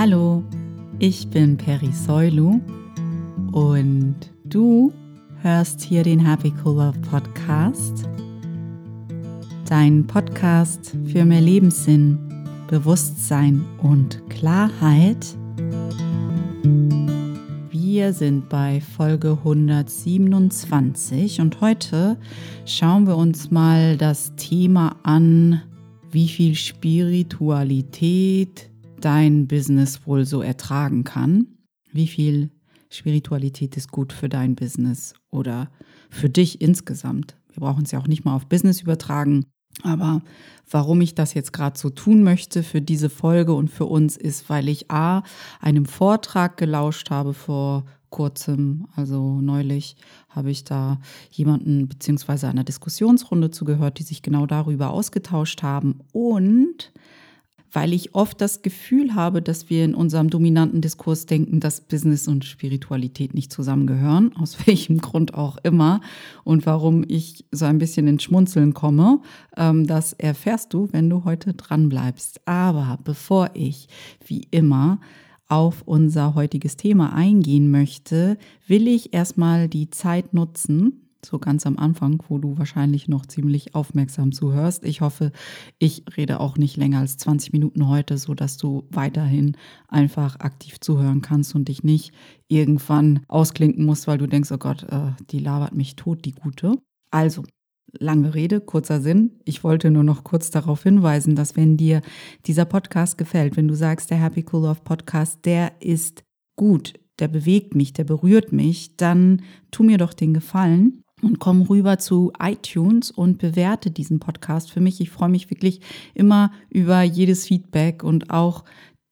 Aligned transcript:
Hallo, 0.00 0.44
ich 1.00 1.26
bin 1.26 1.56
Peri 1.56 1.90
Soilu 1.90 2.60
und 3.50 4.14
du 4.44 4.92
hörst 5.42 5.80
hier 5.80 6.04
den 6.04 6.24
Happy 6.24 6.52
Cool 6.64 6.76
Love 6.76 7.00
Podcast. 7.00 8.08
Dein 9.68 10.06
Podcast 10.06 10.96
für 11.04 11.24
mehr 11.24 11.40
Lebenssinn, 11.40 12.16
Bewusstsein 12.68 13.64
und 13.82 14.22
Klarheit. 14.30 15.36
Wir 17.72 18.12
sind 18.12 18.48
bei 18.48 18.80
Folge 18.80 19.32
127 19.32 21.40
und 21.40 21.60
heute 21.60 22.16
schauen 22.66 23.08
wir 23.08 23.16
uns 23.16 23.50
mal 23.50 23.96
das 23.96 24.32
Thema 24.36 24.94
an, 25.02 25.60
wie 26.12 26.28
viel 26.28 26.54
Spiritualität 26.54 28.67
dein 29.00 29.46
Business 29.46 30.06
wohl 30.06 30.24
so 30.24 30.42
ertragen 30.42 31.04
kann. 31.04 31.58
Wie 31.92 32.06
viel 32.06 32.50
Spiritualität 32.90 33.76
ist 33.76 33.90
gut 33.90 34.12
für 34.12 34.28
dein 34.28 34.54
Business 34.54 35.14
oder 35.30 35.70
für 36.10 36.30
dich 36.30 36.60
insgesamt. 36.60 37.36
Wir 37.52 37.60
brauchen 37.60 37.84
es 37.84 37.90
ja 37.90 37.98
auch 37.98 38.08
nicht 38.08 38.24
mal 38.24 38.34
auf 38.34 38.46
Business 38.46 38.80
übertragen. 38.80 39.44
Aber 39.82 40.22
warum 40.70 41.00
ich 41.00 41.14
das 41.14 41.34
jetzt 41.34 41.52
gerade 41.52 41.78
so 41.78 41.90
tun 41.90 42.22
möchte 42.22 42.62
für 42.62 42.80
diese 42.80 43.10
Folge 43.10 43.54
und 43.54 43.68
für 43.68 43.86
uns 43.86 44.16
ist, 44.16 44.48
weil 44.48 44.68
ich 44.68 44.90
A, 44.90 45.22
einem 45.60 45.86
Vortrag 45.86 46.56
gelauscht 46.56 47.10
habe 47.10 47.34
vor 47.34 47.84
kurzem, 48.10 48.86
also 48.96 49.40
neulich, 49.40 49.96
habe 50.28 50.50
ich 50.50 50.64
da 50.64 50.98
jemanden 51.30 51.88
beziehungsweise 51.88 52.48
einer 52.48 52.64
Diskussionsrunde 52.64 53.50
zugehört, 53.50 53.98
die 53.98 54.02
sich 54.02 54.22
genau 54.22 54.46
darüber 54.46 54.90
ausgetauscht 54.90 55.62
haben 55.62 56.00
und 56.12 56.92
weil 57.72 57.92
ich 57.92 58.14
oft 58.14 58.40
das 58.40 58.62
Gefühl 58.62 59.14
habe, 59.14 59.42
dass 59.42 59.70
wir 59.70 59.84
in 59.84 59.94
unserem 59.94 60.30
dominanten 60.30 60.80
Diskurs 60.80 61.26
denken, 61.26 61.60
dass 61.60 61.80
Business 61.80 62.28
und 62.28 62.44
Spiritualität 62.44 63.34
nicht 63.34 63.52
zusammengehören, 63.52 64.34
aus 64.40 64.66
welchem 64.66 64.98
Grund 64.98 65.34
auch 65.34 65.58
immer 65.62 66.00
und 66.44 66.66
warum 66.66 67.04
ich 67.06 67.44
so 67.50 67.64
ein 67.64 67.78
bisschen 67.78 68.06
ins 68.08 68.22
Schmunzeln 68.22 68.74
komme, 68.74 69.20
ähm, 69.56 69.86
das 69.86 70.12
erfährst 70.12 70.72
du, 70.72 70.88
wenn 70.92 71.10
du 71.10 71.24
heute 71.24 71.54
dran 71.54 71.88
bleibst. 71.88 72.40
Aber 72.46 72.98
bevor 73.02 73.50
ich, 73.54 73.88
wie 74.26 74.46
immer, 74.50 75.00
auf 75.48 75.82
unser 75.86 76.34
heutiges 76.34 76.76
Thema 76.76 77.14
eingehen 77.14 77.70
möchte, 77.70 78.36
will 78.66 78.86
ich 78.86 79.14
erstmal 79.14 79.68
die 79.68 79.88
Zeit 79.90 80.34
nutzen, 80.34 81.07
so 81.24 81.38
ganz 81.38 81.66
am 81.66 81.78
Anfang, 81.78 82.22
wo 82.28 82.38
du 82.38 82.58
wahrscheinlich 82.58 83.08
noch 83.08 83.26
ziemlich 83.26 83.74
aufmerksam 83.74 84.32
zuhörst. 84.32 84.84
Ich 84.84 85.00
hoffe, 85.00 85.32
ich 85.78 86.04
rede 86.16 86.40
auch 86.40 86.56
nicht 86.56 86.76
länger 86.76 87.00
als 87.00 87.16
20 87.18 87.52
Minuten 87.52 87.88
heute, 87.88 88.18
so 88.18 88.34
dass 88.34 88.56
du 88.56 88.84
weiterhin 88.90 89.56
einfach 89.88 90.40
aktiv 90.40 90.80
zuhören 90.80 91.22
kannst 91.22 91.54
und 91.54 91.68
dich 91.68 91.82
nicht 91.82 92.12
irgendwann 92.48 93.20
ausklinken 93.28 93.84
musst, 93.84 94.06
weil 94.06 94.18
du 94.18 94.26
denkst, 94.26 94.52
oh 94.52 94.58
Gott, 94.58 94.84
äh, 94.84 95.12
die 95.30 95.40
labert 95.40 95.74
mich 95.74 95.96
tot, 95.96 96.24
die 96.24 96.32
gute. 96.32 96.74
Also, 97.10 97.44
Lange 97.98 98.34
Rede, 98.34 98.60
kurzer 98.60 99.00
Sinn. 99.00 99.40
Ich 99.46 99.64
wollte 99.64 99.90
nur 99.90 100.04
noch 100.04 100.22
kurz 100.22 100.50
darauf 100.50 100.82
hinweisen, 100.82 101.36
dass 101.36 101.56
wenn 101.56 101.78
dir 101.78 102.02
dieser 102.44 102.66
Podcast 102.66 103.16
gefällt, 103.16 103.56
wenn 103.56 103.66
du 103.66 103.74
sagst, 103.74 104.10
der 104.10 104.18
Happy 104.18 104.44
Cool 104.52 104.64
Love 104.64 104.82
Podcast, 104.84 105.46
der 105.46 105.72
ist 105.80 106.22
gut, 106.54 106.92
der 107.18 107.28
bewegt 107.28 107.74
mich, 107.74 107.94
der 107.94 108.04
berührt 108.04 108.52
mich, 108.52 108.96
dann 108.98 109.40
tu 109.70 109.84
mir 109.84 109.96
doch 109.96 110.12
den 110.12 110.34
Gefallen 110.34 111.02
und 111.22 111.38
komm 111.38 111.62
rüber 111.62 111.98
zu 111.98 112.32
iTunes 112.40 113.10
und 113.10 113.38
bewerte 113.38 113.90
diesen 113.90 114.20
Podcast 114.20 114.70
für 114.70 114.80
mich. 114.80 115.00
Ich 115.00 115.10
freue 115.10 115.28
mich 115.28 115.50
wirklich 115.50 115.80
immer 116.14 116.52
über 116.70 117.02
jedes 117.02 117.46
Feedback 117.46 118.02
und 118.02 118.30
auch 118.30 118.64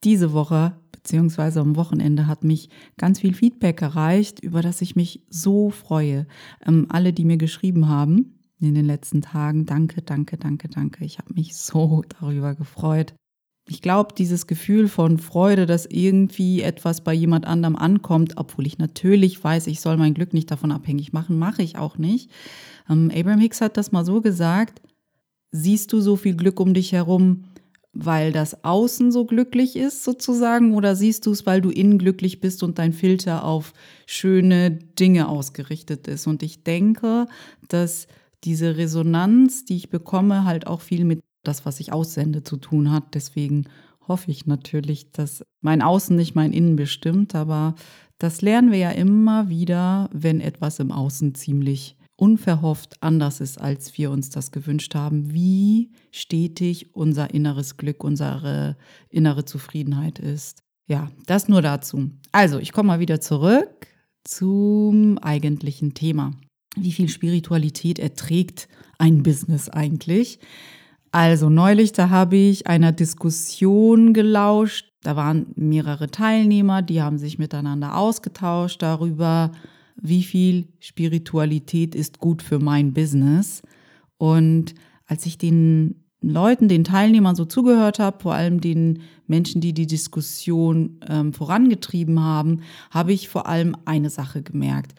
diese 0.05 0.33
Woche 0.33 0.77
beziehungsweise 0.93 1.61
am 1.61 1.77
Wochenende 1.77 2.27
hat 2.27 2.43
mich 2.43 2.69
ganz 2.97 3.21
viel 3.21 3.33
Feedback 3.33 3.81
erreicht, 3.81 4.41
über 4.41 4.61
das 4.61 4.83
ich 4.83 4.97
mich 4.97 5.23
so 5.31 5.71
freue. 5.71 6.27
Ähm, 6.67 6.87
alle, 6.89 7.13
die 7.13 7.25
mir 7.25 7.37
geschrieben 7.37 7.89
haben 7.89 8.41
in 8.59 8.75
den 8.75 8.87
letzten 8.87 9.23
Tagen, 9.23 9.67
danke, 9.67 10.03
danke, 10.03 10.37
danke, 10.37 10.69
danke. 10.69 11.05
Ich 11.05 11.19
habe 11.19 11.35
mich 11.35 11.55
so 11.55 12.03
darüber 12.21 12.55
gefreut 12.55 13.15
ich 13.69 13.83
glaube, 13.83 14.15
dieses 14.17 14.47
Gefühl 14.47 14.89
von 14.89 15.19
Freude, 15.19 15.67
dass 15.67 15.87
irgendwie 15.87 16.63
etwas 16.63 17.01
bei 17.01 17.13
jemand 17.13 17.47
anderem 17.47 17.77
ankommt, 17.77 18.35
obwohl 18.37 18.67
ich 18.67 18.79
natürlich 18.79 19.43
weiß, 19.43 19.67
ich 19.67 19.81
soll 19.81 19.97
mein 19.97 20.15
Glück 20.15 20.33
nicht 20.33 20.51
davon 20.51 20.71
abhängig 20.71 21.13
machen, 21.13 21.39
mache 21.39 21.63
ich 21.63 21.77
auch 21.77 21.99
nicht. 21.99 22.31
Ähm, 22.89 23.11
Abraham 23.15 23.41
Hicks 23.41 23.61
hat 23.61 23.77
das 23.77 23.91
mal 23.91 24.05
so 24.05 24.21
gesagt, 24.21 24.81
siehst 25.51 25.93
du 25.93 26.01
so 26.01 26.17
viel 26.17 26.37
Glück 26.37 26.61
um 26.61 26.75
dich 26.75 26.93
herum, 26.93 27.45
weil 27.93 28.31
das 28.31 28.63
Außen 28.63 29.11
so 29.11 29.25
glücklich 29.25 29.75
ist 29.75 30.05
sozusagen, 30.05 30.75
oder 30.75 30.95
siehst 30.95 31.27
du 31.27 31.33
es, 31.33 31.47
weil 31.47 31.61
du 31.61 31.71
innen 31.71 31.99
glücklich 31.99 32.41
bist 32.41 32.63
und 32.63 32.79
dein 32.79 32.93
Filter 32.93 33.45
auf 33.45 33.73
schöne 34.07 34.71
Dinge 34.71 35.29
ausgerichtet 35.29 36.07
ist? 36.07 36.27
Und 36.27 36.43
ich 36.43 36.63
denke, 36.63 37.27
dass 37.69 38.07
diese 38.45 38.77
Resonanz, 38.77 39.65
die 39.65 39.77
ich 39.77 39.89
bekomme, 39.89 40.45
halt 40.45 40.67
auch 40.67 40.83
viel 40.83 41.05
mit 41.05 41.21
das, 41.47 41.65
was 41.67 41.81
ich 41.81 41.93
aussende, 41.93 42.43
zu 42.43 42.57
tun 42.57 42.91
hat. 42.91 43.15
Deswegen 43.15 43.65
hoffe 44.07 44.31
ich 44.31 44.47
natürlich, 44.47 45.13
dass 45.13 45.45
mein 45.61 45.83
Außen 45.83 46.15
nicht 46.17 46.35
mein 46.35 46.53
Innen 46.53 46.77
bestimmt, 46.77 47.35
aber 47.35 47.75
das 48.19 48.41
lernen 48.41 48.71
wir 48.71 48.79
ja 48.79 48.91
immer 48.91 49.49
wieder, 49.49 50.09
wenn 50.13 50.41
etwas 50.41 50.79
im 50.79 50.93
Außen 50.93 51.35
ziemlich 51.35 51.97
unverhofft 52.17 53.03
anders 53.03 53.41
ist, 53.41 53.61
als 53.61 53.99
wir 53.99 54.11
uns 54.11 54.31
das 54.31 54.51
gewünscht 54.51 54.95
haben, 54.95 55.35
wie 55.35 55.91
stetig 56.11 56.95
unser 56.95 57.35
inneres 57.35 57.77
Glück, 57.77 58.03
unsere 58.03 58.77
innere 59.11 59.45
Zufriedenheit 59.45 60.19
ist. 60.19 60.63
Ja, 60.89 61.11
das 61.27 61.49
nur 61.49 61.63
dazu. 61.63 62.11
Also, 62.33 62.59
ich 62.59 62.73
komme 62.73 62.87
mal 62.89 63.01
wieder 63.01 63.21
zurück 63.21 63.87
zum 64.25 65.19
eigentlichen 65.19 65.95
Thema. 65.95 66.33
Wie 66.77 66.93
viel 66.93 67.09
Spiritualität 67.09 67.99
erträgt 67.99 68.69
ein 68.99 69.23
Business 69.23 69.69
eigentlich? 69.69 70.39
Also 71.17 71.49
neulich, 71.49 71.93
da 71.93 72.11
habe 72.11 72.37
ich 72.37 72.67
einer 72.67 72.93
Diskussion 72.93 74.13
gelauscht. 74.13 74.93
Da 75.01 75.17
waren 75.17 75.47
mehrere 75.55 76.11
Teilnehmer, 76.11 76.83
die 76.83 77.01
haben 77.01 77.17
sich 77.17 77.39
miteinander 77.39 77.97
ausgetauscht 77.97 78.83
darüber, 78.83 79.51
wie 79.97 80.23
viel 80.23 80.69
Spiritualität 80.79 81.95
ist 81.95 82.19
gut 82.19 82.43
für 82.43 82.59
mein 82.59 82.93
Business. 82.93 83.63
Und 84.19 84.75
als 85.07 85.25
ich 85.25 85.39
den 85.39 86.05
Leuten, 86.21 86.69
den 86.69 86.85
Teilnehmern 86.85 87.35
so 87.35 87.47
zugehört 87.47 87.99
habe, 87.99 88.21
vor 88.21 88.35
allem 88.35 88.61
den 88.61 89.01
Menschen, 89.27 89.63
die 89.63 89.73
die 89.73 89.87
Diskussion 89.87 91.01
ähm, 91.09 91.33
vorangetrieben 91.33 92.23
haben, 92.23 92.61
habe 92.91 93.15
ich 93.15 93.31
vor 93.31 93.47
allem 93.47 93.75
eine 93.87 94.11
Sache 94.11 94.43
gemerkt. 94.43 94.95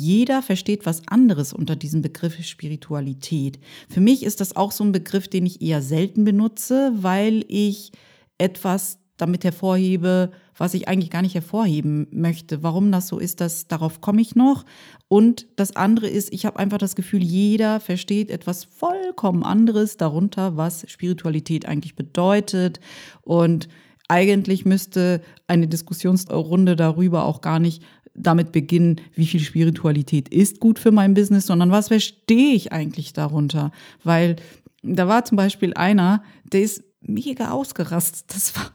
Jeder 0.00 0.42
versteht 0.42 0.86
was 0.86 1.02
anderes 1.08 1.52
unter 1.52 1.74
diesem 1.74 2.02
Begriff 2.02 2.40
Spiritualität. 2.44 3.58
Für 3.88 4.00
mich 4.00 4.22
ist 4.22 4.40
das 4.40 4.54
auch 4.54 4.70
so 4.70 4.84
ein 4.84 4.92
Begriff, 4.92 5.26
den 5.26 5.44
ich 5.44 5.60
eher 5.60 5.82
selten 5.82 6.22
benutze, 6.22 6.92
weil 6.94 7.44
ich 7.48 7.90
etwas 8.38 9.00
damit 9.16 9.42
hervorhebe, 9.42 10.30
was 10.56 10.74
ich 10.74 10.86
eigentlich 10.86 11.10
gar 11.10 11.22
nicht 11.22 11.34
hervorheben 11.34 12.06
möchte. 12.12 12.62
Warum 12.62 12.92
das 12.92 13.08
so 13.08 13.18
ist, 13.18 13.40
das, 13.40 13.66
darauf 13.66 14.00
komme 14.00 14.20
ich 14.20 14.36
noch. 14.36 14.64
Und 15.08 15.48
das 15.56 15.74
andere 15.74 16.06
ist, 16.06 16.32
ich 16.32 16.46
habe 16.46 16.60
einfach 16.60 16.78
das 16.78 16.94
Gefühl, 16.94 17.24
jeder 17.24 17.80
versteht 17.80 18.30
etwas 18.30 18.62
vollkommen 18.62 19.42
anderes 19.42 19.96
darunter, 19.96 20.56
was 20.56 20.88
Spiritualität 20.88 21.66
eigentlich 21.66 21.96
bedeutet. 21.96 22.78
Und 23.22 23.68
eigentlich 24.08 24.64
müsste 24.64 25.20
eine 25.46 25.68
Diskussionsrunde 25.68 26.76
darüber 26.76 27.24
auch 27.26 27.42
gar 27.42 27.58
nicht 27.58 27.82
damit 28.20 28.52
beginnen, 28.52 29.00
wie 29.14 29.26
viel 29.26 29.40
Spiritualität 29.40 30.28
ist 30.28 30.60
gut 30.60 30.78
für 30.78 30.90
mein 30.92 31.14
Business, 31.14 31.46
sondern 31.46 31.70
was 31.70 31.88
verstehe 31.88 32.54
ich 32.54 32.72
eigentlich 32.72 33.12
darunter? 33.12 33.72
Weil 34.04 34.36
da 34.82 35.08
war 35.08 35.24
zum 35.24 35.36
Beispiel 35.36 35.74
einer, 35.74 36.22
der 36.44 36.62
ist 36.62 36.82
mega 37.00 37.50
ausgerastet. 37.50 38.24
Das 38.34 38.54
war, 38.56 38.70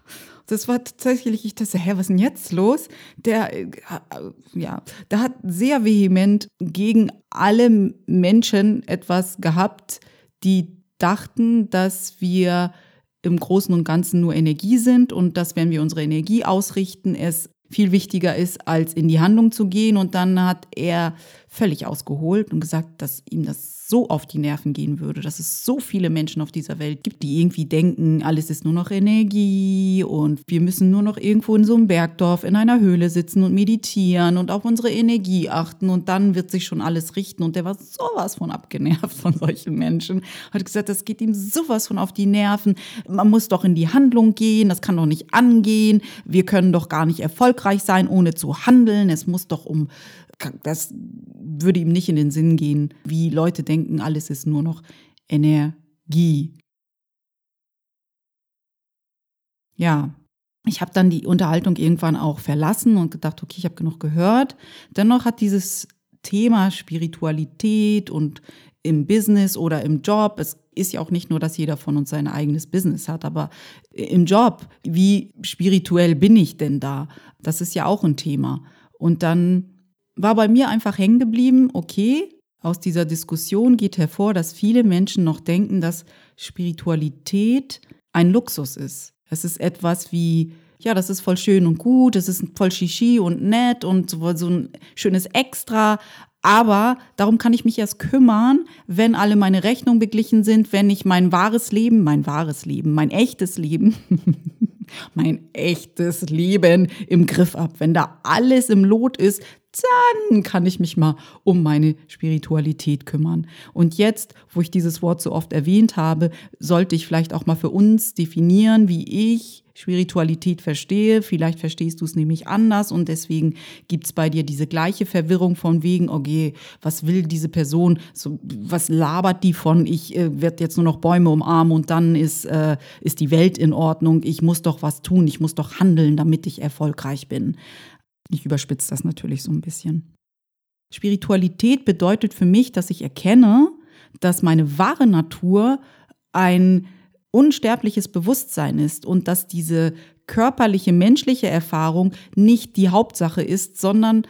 das 0.48 0.68
war 0.68 0.84
tatsächlich, 0.84 1.46
ich 1.46 1.56
dachte, 1.56 1.78
hä, 1.78 1.92
was 1.92 2.02
ist 2.02 2.10
denn 2.10 2.18
jetzt 2.18 2.52
los? 2.52 2.88
Der, 3.18 3.54
äh, 3.54 3.68
ja, 4.54 4.82
der 5.12 5.20
hat 5.22 5.34
sehr 5.44 5.86
vehement 5.86 6.48
gegen 6.60 7.12
alle 7.30 7.94
Menschen 8.06 8.88
etwas 8.88 9.38
gehabt, 9.40 10.00
die 10.44 10.84
dachten, 10.98 11.70
dass 11.70 12.22
wir 12.22 12.74
im 13.24 13.38
Großen 13.38 13.74
und 13.74 13.86
Ganzen 13.86 14.20
nur 14.22 14.36
Energie 14.36 14.78
sind 14.78 15.14
und 15.14 15.38
dass, 15.38 15.56
wenn 15.56 15.72
wir 15.72 15.82
unsere 15.82 16.04
Energie 16.04 16.44
ausrichten, 16.44 17.16
es 17.16 17.50
viel 17.74 17.92
wichtiger 17.92 18.36
ist, 18.36 18.68
als 18.68 18.94
in 18.94 19.08
die 19.08 19.20
Handlung 19.20 19.52
zu 19.52 19.68
gehen. 19.68 19.98
Und 19.98 20.16
dann 20.16 20.44
hat 20.44 20.68
er 20.76 21.16
völlig 21.48 21.86
ausgeholt 21.86 22.54
und 22.54 22.60
gesagt, 22.60 23.02
dass 23.02 23.24
ihm 23.30 23.46
das 23.46 23.83
so 23.94 24.10
auf 24.10 24.26
die 24.26 24.40
Nerven 24.40 24.74
gehen 24.74 25.00
würde, 25.00 25.22
dass 25.22 25.38
es 25.38 25.64
so 25.64 25.80
viele 25.80 26.10
Menschen 26.10 26.42
auf 26.42 26.52
dieser 26.52 26.80
Welt 26.80 27.04
gibt, 27.04 27.22
die 27.22 27.40
irgendwie 27.40 27.66
denken, 27.66 28.24
alles 28.24 28.50
ist 28.50 28.64
nur 28.64 28.74
noch 28.74 28.90
Energie 28.90 30.04
und 30.04 30.42
wir 30.48 30.62
müssen 30.62 30.90
nur 30.90 31.04
noch 31.04 31.16
irgendwo 31.16 31.56
in 31.56 31.64
so 31.64 31.76
einem 31.76 31.86
Bergdorf 31.86 32.44
in 32.44 32.56
einer 32.56 32.80
Höhle 32.80 33.12
sitzen 33.12 33.44
und 33.44 33.54
meditieren 33.54 34.38
und 34.38 34.50
auf 34.50 34.66
unsere 34.66 34.90
Energie 34.90 35.48
achten 35.48 35.92
und 35.92 36.10
dann 36.10 36.34
wird 36.34 36.50
sich 36.50 36.66
schon 36.66 36.82
alles 36.82 37.16
richten. 37.16 37.44
Und 37.44 37.56
der 37.56 37.66
war 37.66 37.76
sowas 37.76 38.34
von 38.34 38.50
abgenervt 38.50 39.16
von 39.16 39.38
solchen 39.38 39.76
Menschen. 39.76 40.24
Hat 40.52 40.66
gesagt, 40.66 40.90
das 40.90 41.06
geht 41.06 41.22
ihm 41.22 41.36
sowas 41.36 41.86
von 41.86 42.00
auf 42.00 42.12
die 42.12 42.26
Nerven. 42.26 42.74
Man 43.08 43.30
muss 43.30 43.48
doch 43.48 43.64
in 43.64 43.76
die 43.76 43.90
Handlung 43.90 44.34
gehen, 44.34 44.70
das 44.70 44.82
kann 44.82 44.98
doch 44.98 45.06
nicht 45.06 45.32
angehen. 45.36 46.02
Wir 46.26 46.48
können 46.48 46.74
doch 46.74 46.90
gar 46.90 47.06
nicht 47.06 47.20
erfolgreich 47.20 47.84
sein, 47.84 48.08
ohne 48.08 48.34
zu 48.34 48.66
handeln. 48.66 49.12
Es 49.12 49.28
muss 49.28 49.46
doch 49.46 49.68
um 49.68 49.90
das 50.64 50.94
würde 50.94 51.80
ihm 51.80 51.90
nicht 51.90 52.10
in 52.10 52.16
den 52.16 52.32
Sinn 52.32 52.56
gehen, 52.56 52.94
wie 53.04 53.30
Leute 53.30 53.64
denken, 53.64 54.02
alles 54.02 54.30
ist 54.30 54.48
nur 54.48 54.64
noch 54.64 54.82
Energie. 55.30 56.54
Ja, 59.76 60.14
ich 60.66 60.82
habe 60.82 60.92
dann 60.94 61.10
die 61.10 61.26
Unterhaltung 61.26 61.76
irgendwann 61.76 62.16
auch 62.16 62.40
verlassen 62.40 62.98
und 62.98 63.12
gedacht, 63.12 63.44
okay, 63.44 63.56
ich 63.58 63.66
habe 63.66 63.76
genug 63.76 64.00
gehört. 64.00 64.56
Dennoch 64.92 65.26
hat 65.26 65.42
dieses 65.42 65.88
Thema 66.22 66.72
Spiritualität 66.72 68.10
und 68.10 68.42
im 68.82 69.06
Business 69.08 69.58
oder 69.58 69.84
im 69.84 70.02
Job, 70.02 70.40
es 70.40 70.58
ist 70.76 70.94
ja 70.94 71.00
auch 71.00 71.12
nicht 71.12 71.30
nur, 71.30 71.40
dass 71.40 71.58
jeder 71.58 71.78
von 71.78 71.98
uns 71.98 72.10
sein 72.10 72.28
eigenes 72.28 72.68
Business 72.68 73.08
hat, 73.08 73.26
aber 73.26 73.50
im 73.92 74.26
Job, 74.26 74.68
wie 74.84 75.34
spirituell 75.42 76.16
bin 76.16 76.36
ich 76.36 76.58
denn 76.58 76.80
da? 76.80 77.08
Das 77.42 77.62
ist 77.62 77.76
ja 77.76 77.86
auch 77.86 78.04
ein 78.04 78.18
Thema. 78.18 78.64
Und 78.98 79.24
dann 79.24 79.73
war 80.16 80.36
bei 80.36 80.48
mir 80.48 80.70
einfach 80.70 80.98
hängen 80.98 81.20
geblieben, 81.20 81.70
okay, 81.74 82.30
aus 82.62 82.80
dieser 82.80 83.06
Diskussion 83.06 83.78
geht 83.78 83.98
hervor, 83.98 84.34
dass 84.34 84.54
viele 84.54 84.84
Menschen 84.84 85.24
noch 85.24 85.42
denken, 85.42 85.82
dass 85.82 86.06
Spiritualität 86.38 87.82
ein 88.14 88.32
Luxus 88.32 88.78
ist. 88.78 89.14
Es 89.30 89.44
ist 89.44 89.60
etwas 89.60 90.12
wie, 90.12 90.54
ja, 90.80 90.94
das 90.94 91.10
ist 91.10 91.22
voll 91.22 91.38
schön 91.38 91.66
und 91.68 91.78
gut, 91.78 92.16
es 92.16 92.30
ist 92.30 92.46
voll 92.56 92.72
Shishi 92.72 93.20
und 93.20 93.42
nett 93.42 93.84
und 93.84 94.10
so, 94.10 94.36
so 94.36 94.48
ein 94.48 94.70
schönes 94.96 95.26
Extra. 95.26 96.00
Aber 96.42 96.98
darum 97.16 97.38
kann 97.38 97.54
ich 97.54 97.66
mich 97.66 97.80
erst 97.80 98.00
kümmern, 98.00 98.66
wenn 98.86 99.16
alle 99.16 99.36
meine 99.36 99.64
Rechnungen 99.64 100.00
beglichen 100.00 100.44
sind, 100.44 100.72
wenn 100.72 100.90
ich 100.90 101.06
mein 101.06 101.32
wahres 101.32 101.72
Leben, 101.72 102.04
mein 102.04 102.26
wahres 102.26 102.66
Leben, 102.66 102.94
mein 102.94 103.12
echtes 103.12 103.58
Leben, 103.58 103.96
mein 105.16 105.50
echtes 105.54 106.22
Leben 106.30 106.88
im 107.08 107.26
Griff 107.26 107.56
ab. 107.56 107.76
Wenn 107.80 107.94
da 107.94 108.20
alles 108.24 108.70
im 108.70 108.84
Lot 108.84 109.18
ist, 109.18 109.42
dann 109.82 110.44
kann 110.44 110.66
ich 110.66 110.80
mich 110.80 110.98
mal 110.98 111.16
um 111.44 111.64
meine 111.64 111.96
Spiritualität 112.08 113.06
kümmern. 113.06 113.48
Und 113.74 113.98
jetzt, 113.98 114.34
wo 114.52 114.62
ich 114.62 114.72
dieses 114.72 115.02
Wort 115.02 115.22
so 115.22 115.32
oft 115.32 115.54
erwähnt 115.54 115.98
habe, 115.98 116.32
sollte 116.60 116.96
ich 116.96 117.08
vielleicht 117.08 117.34
auch 117.34 117.46
mal 117.46 117.56
für 117.56 117.70
uns 117.70 118.14
definieren, 118.14 118.88
wie 118.88 119.34
ich 119.34 119.64
Spiritualität 119.76 120.62
verstehe. 120.62 121.24
Vielleicht 121.24 121.60
verstehst 121.60 122.02
du 122.02 122.06
es 122.06 122.16
nämlich 122.16 122.48
anders 122.48 122.92
und 122.92 123.10
deswegen 123.10 123.56
gibt 123.88 124.06
es 124.06 124.14
bei 124.14 124.30
dir 124.30 124.44
diese 124.44 124.68
gleiche 124.68 125.06
Verwirrung 125.06 125.56
von 125.56 125.82
wegen, 125.82 126.10
okay, 126.10 126.54
was 126.82 127.08
will 127.08 127.24
diese 127.24 127.50
Person, 127.50 128.00
so, 128.14 128.40
was 128.44 128.90
labert 128.90 129.44
die 129.44 129.54
von, 129.54 129.88
ich 129.88 130.16
äh, 130.16 130.42
werde 130.42 130.64
jetzt 130.64 130.78
nur 130.78 130.84
noch 130.84 130.98
Bäume 130.98 131.32
umarmen 131.32 131.74
und 131.74 131.90
dann 131.90 132.16
ist, 132.16 132.46
äh, 132.46 132.78
ist 133.02 133.20
die 133.20 133.32
Welt 133.32 133.58
in 133.58 133.74
Ordnung, 133.74 134.22
ich 134.24 134.44
muss 134.44 134.62
doch 134.62 134.84
was 134.84 135.02
tun, 135.02 135.26
ich 135.26 135.40
muss 135.40 135.56
doch 135.56 135.80
handeln, 135.80 136.18
damit 136.18 136.46
ich 136.46 136.62
erfolgreich 136.62 137.28
bin. 137.28 137.58
Ich 138.34 138.46
überspitze 138.46 138.90
das 138.90 139.04
natürlich 139.04 139.44
so 139.44 139.52
ein 139.52 139.62
bisschen. 139.62 140.14
Spiritualität 140.94 141.86
bedeutet 141.86 142.34
für 142.34 142.46
mich, 142.46 142.72
dass 142.72 142.90
ich 142.90 143.02
erkenne, 143.02 143.72
dass 144.20 144.44
meine 144.44 144.78
wahre 144.78 145.08
Natur 145.08 145.80
ein 146.34 146.88
unsterbliches 147.32 148.08
Bewusstsein 148.08 148.78
ist 148.80 149.06
und 149.06 149.28
dass 149.28 149.48
diese 149.48 149.94
körperliche, 150.28 150.94
menschliche 150.94 151.48
Erfahrung 151.48 152.14
nicht 152.36 152.78
die 152.78 152.90
Hauptsache 152.90 153.42
ist, 153.42 153.80
sondern 153.80 154.28